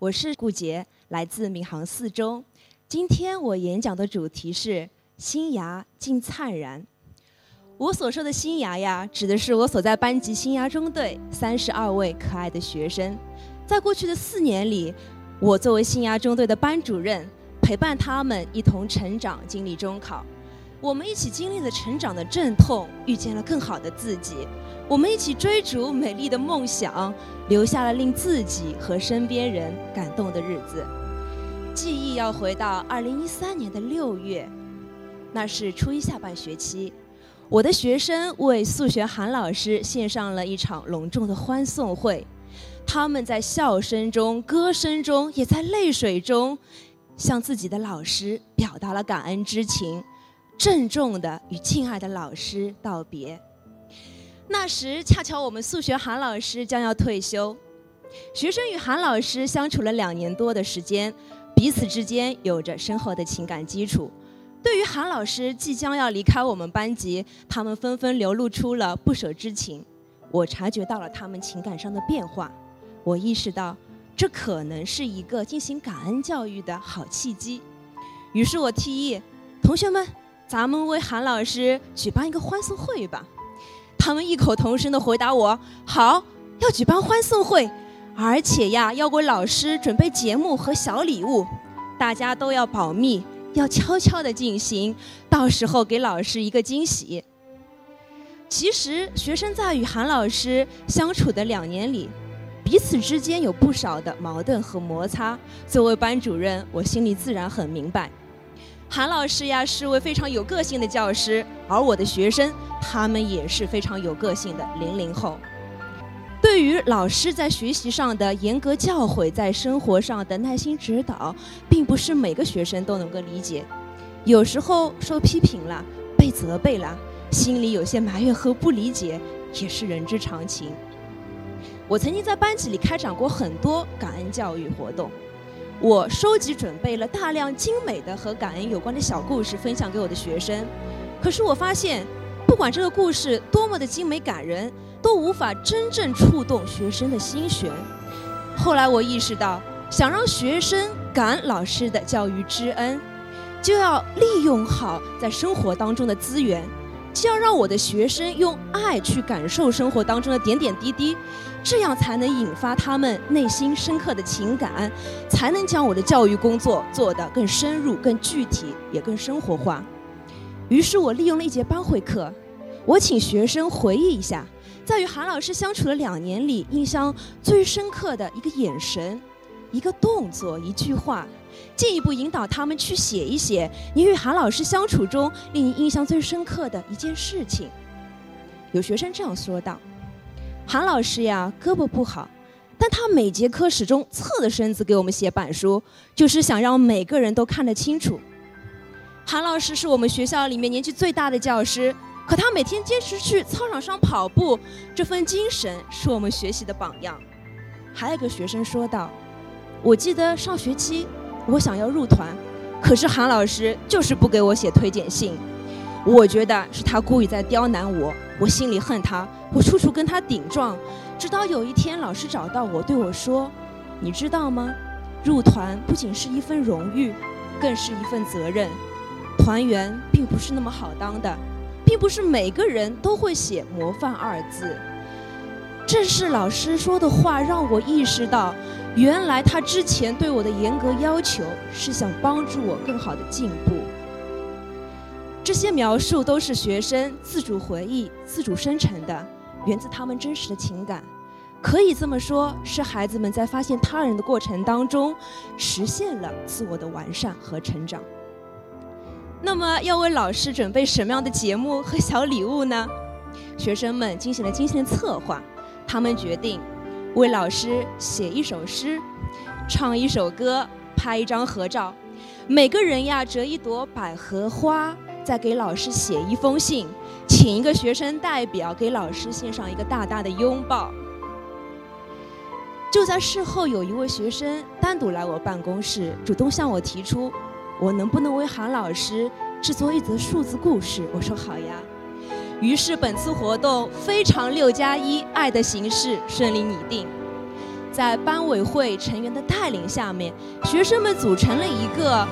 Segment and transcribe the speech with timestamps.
[0.00, 2.44] 我是顾杰，来自闵行四中。
[2.88, 6.86] 今天我演讲的主题是“新芽尽灿然”。
[7.76, 13.18] 我所说的新芽呀，指的是我所在班级新芽中队三十二位可爱的学生。
[13.66, 14.94] 在过去的四年里，
[15.40, 17.28] 我作为新芽中队的班主任，
[17.60, 20.24] 陪伴他们一同成长，经历中考。
[20.80, 24.46] 我们一起经历了成长的阵痛，遇见了更好的自己。
[24.88, 27.12] 我们一起追逐美丽的梦想，
[27.48, 30.86] 留下了令自己和身边人感动的日子。
[31.74, 34.48] 记忆要回到二零一三年的六月，
[35.32, 36.92] 那是初一下半学期，
[37.48, 42.24] 我的学生为数学韩老师献上了一场隆重的欢送会。
[42.86, 46.56] 他们在笑声中、歌声中，也在泪水中，
[47.16, 50.02] 向自己的老师表达了感恩之情，
[50.58, 53.40] 郑重地与敬爱的老师道别。
[54.48, 57.56] 那时恰巧我们数学韩老师将要退休，
[58.34, 61.14] 学生与韩老师相处了两年多的时间，
[61.54, 64.10] 彼此之间有着深厚的情感基础。
[64.60, 69.84] 对于韩老师即将要离开我们班级，他们纷纷流露出了不舍之情。
[70.32, 72.50] 我察觉到了他们情感上的变化，
[73.04, 73.76] 我意识到
[74.16, 77.62] 这可能是一个进行感恩教育的好契机。
[78.32, 79.22] 于是我提议，
[79.62, 80.06] 同学们，
[80.48, 83.22] 咱们为韩老师举办一个欢送会吧。
[83.98, 86.24] 他们异口同声地回答我：“好，
[86.60, 87.70] 要举办欢送会，
[88.16, 91.46] 而且呀，要为老师准备节目和小礼物，
[91.98, 94.96] 大家都要保密，要悄悄地进行，
[95.28, 97.22] 到时候给老师一个惊喜。”
[98.48, 102.08] 其实，学生在与韩老师相处的两年里，
[102.64, 105.38] 彼此之间有不少的矛盾和摩擦。
[105.66, 108.10] 作为班主任，我心里自然很明白。
[108.90, 112.50] 韩老师呀，是位非常有个性的教师，而我的学生，
[112.80, 115.38] 他们也是非常有个性的零零后。
[116.40, 121.36] 对于老师在学习上的严格教诲，在生活上的耐心指导，
[121.68, 123.62] 并不是每个学生都能够理解。
[124.24, 125.84] 有时候受批评了，
[126.16, 126.96] 被责备了，
[127.30, 129.20] 心里有些埋怨和不理解，
[129.60, 130.72] 也是人之常情。
[131.86, 135.10] 我曾经在班级里开展过很多感恩教育活动。
[135.80, 140.66] 我收集准备了大量精美的和感恩有关的小故事，分享给我的学生。
[141.22, 142.04] 可是我发现，
[142.48, 147.70] 不管这个故事多么的精美感人，都无法真正触动学生的心弦。
[148.56, 153.00] 后来我意识到，想让学生感老师的教育之恩，
[153.62, 156.64] 就要利用好在生活当中的资源。
[157.14, 161.16] 就要让我的学生用爱去感受生活当中的点点滴滴，
[161.70, 164.90] 这样才能引发他们内心深刻的情感，
[165.28, 169.84] 才能将我的教育工作做得更深入、更具体，也更生活化。
[170.70, 172.32] 于是我利用了一节班会课，
[172.86, 174.46] 我请学生回忆一下，
[174.82, 179.20] 在与韩老师相处的两年里，印象最深刻的一个眼神、
[179.70, 181.26] 一个动作、一句话。
[181.76, 187.68] 进一步引导他们去写一写你与韩老师相处中令你印象最深刻的一件事情。
[188.72, 189.78] 有学生这样说道
[190.70, 192.28] ：“韩老师呀，胳膊不好，
[192.76, 195.82] 但他每节课始终侧着身子给我们写板书，
[196.14, 198.20] 就是想让每个人都看得清楚。
[199.24, 201.96] 韩老师是我们学校里面年纪最大的教师，
[202.26, 204.60] 可他每天坚持去操场上跑步，
[204.94, 207.18] 这份精神是我们学习的榜样。”
[207.94, 209.10] 还有个学生说道
[209.82, 211.06] ：“我记得上学期。”
[211.48, 212.28] 我想要入团，
[212.82, 215.32] 可是韩老师就是不给我写推荐信。
[216.10, 218.10] 我觉得是他故意在刁难我，
[218.40, 220.74] 我心里恨他，我处处跟他顶撞。
[221.18, 223.50] 直到有一天，老师找到我，对我说
[224.00, 224.70] ：“你知道吗？
[225.22, 227.12] 入团不仅是一份荣誉，
[227.60, 228.70] 更是一份责任。
[229.36, 231.36] 团员并不是那么好当的，
[231.84, 234.74] 并不是每个人都会写模范二字。”
[235.86, 238.54] 正是老师说的话，让我意识到。
[238.96, 243.74] 原来他之前对我的严格要求是想帮助我更好的进步。
[245.48, 249.26] 这些描述都是学生自主回忆、自主生成的，
[249.64, 251.02] 源自他们真实的情感。
[251.62, 255.16] 可以这么说，是孩子们在发现他人的过程当中，
[255.56, 258.02] 实现了自我的完善和成长。
[259.40, 262.86] 那么，要为老师准备什么样的节目和小礼物呢？
[263.56, 265.42] 学生们进行了精心的策划，
[265.86, 266.60] 他们决定。
[267.14, 268.98] 为老师写一首诗，
[269.66, 271.94] 唱一首歌，拍一张合照，
[272.46, 274.94] 每个人呀折一朵百合花，
[275.28, 276.88] 再给老师写一封信，
[277.26, 280.90] 请一个学生代表给老师献上一个大大的拥抱。
[282.90, 287.30] 就在事后，有一位学生单独来我办公室，主动向我提出，
[287.78, 289.30] 我能不能为韩老师
[289.60, 291.06] 制作一则数字故事？
[291.12, 291.74] 我说好呀。
[292.62, 297.06] 于是本次活动非常六加一爱的形式顺利拟定。
[297.92, 300.32] 在班委会成员的带领下面，
[300.64, 302.26] 学生们组成了一个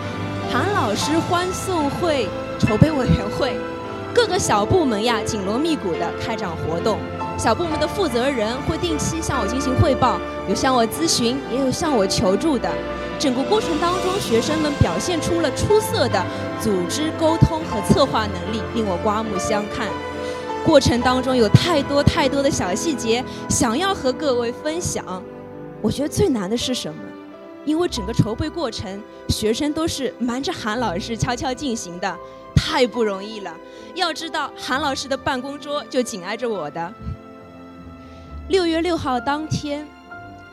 [0.50, 2.26] 韩老师欢送会
[2.58, 3.56] 筹备委员会，
[4.14, 6.98] 各个小部门呀紧锣密鼓地开展活动。
[7.38, 10.18] 小部门的负责人会定期向我进行汇报，
[10.48, 12.68] 有向我咨询，也有向我求助的。
[13.18, 16.24] 整个过程当中，学生们表现出了出色的
[16.60, 19.88] 组织沟通和策划能力，令我刮目相看。
[20.64, 25.22] 过程当中有太多太多的小细节想要和各位分享。
[25.82, 26.98] 我觉得最难的是什么？
[27.66, 32.16] 因为整个筹备过程，学生都是瞒着韩老师悄悄进行的，
[32.54, 33.54] 太不容易了。
[33.94, 36.94] 要知道，韩老师的办公桌就紧挨着我的。
[38.48, 39.86] 六月六号当天，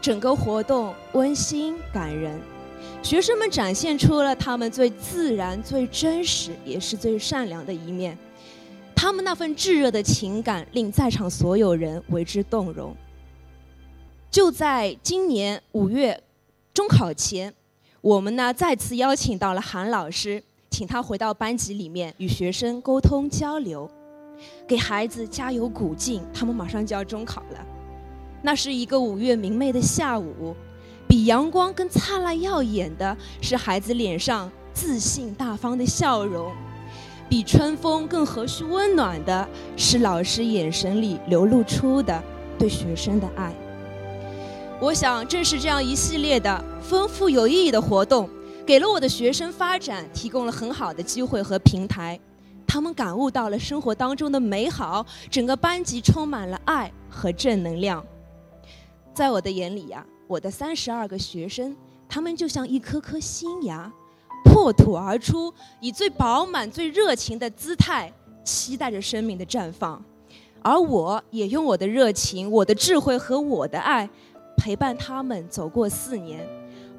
[0.01, 2.41] 整个活动温馨感人，
[3.03, 8.17] 学生们展现出了他们最自然、最真实，也是最善良的一面。
[8.95, 12.95] 他们那份炙热的情感令在场所有人为之动容。
[14.31, 16.19] 就在今年五月
[16.73, 17.53] 中考前，
[18.01, 23.87] 我们呢再次邀请到了韩老师，请他回到班级里面与学生沟通交流，
[24.67, 26.23] 给孩子加油鼓劲。
[26.33, 27.63] 他们马上就要中考了。
[28.41, 30.55] 那是一个五月明媚的下午，
[31.07, 36.51] 比阳光更灿烂耀眼的是孩子脸上自信大方的笑容，
[37.29, 39.47] 比春风更和煦温暖的
[39.77, 42.19] 是老师眼神里流露出的
[42.57, 43.53] 对学生的爱。
[44.79, 48.29] 我想，正是这样一系列的丰富有意义的活动，
[48.65, 52.19] 给了我的学生发展提供了很好的机会和平台，
[52.67, 58.05] 他们感悟到了生活当中的美好，整个班级充满了爱和正能量。
[59.13, 61.75] 在我的眼里呀，我的三十二个学生，
[62.09, 63.89] 他们就像一颗颗新芽，
[64.43, 68.11] 破土而出，以最饱满、最热情的姿态，
[68.43, 70.03] 期待着生命的绽放。
[70.61, 74.09] 而我也用我的热情、我的智慧和我的爱，
[74.57, 76.47] 陪伴他们走过四年，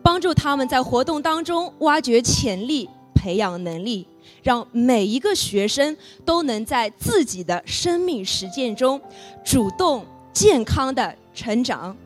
[0.03, 4.07] 帮助他们在活动当中挖掘潜力、培养能力，
[4.43, 9.01] 让每一个学生都能在自己的生命实践中，
[9.45, 11.97] 主动、健康的成长。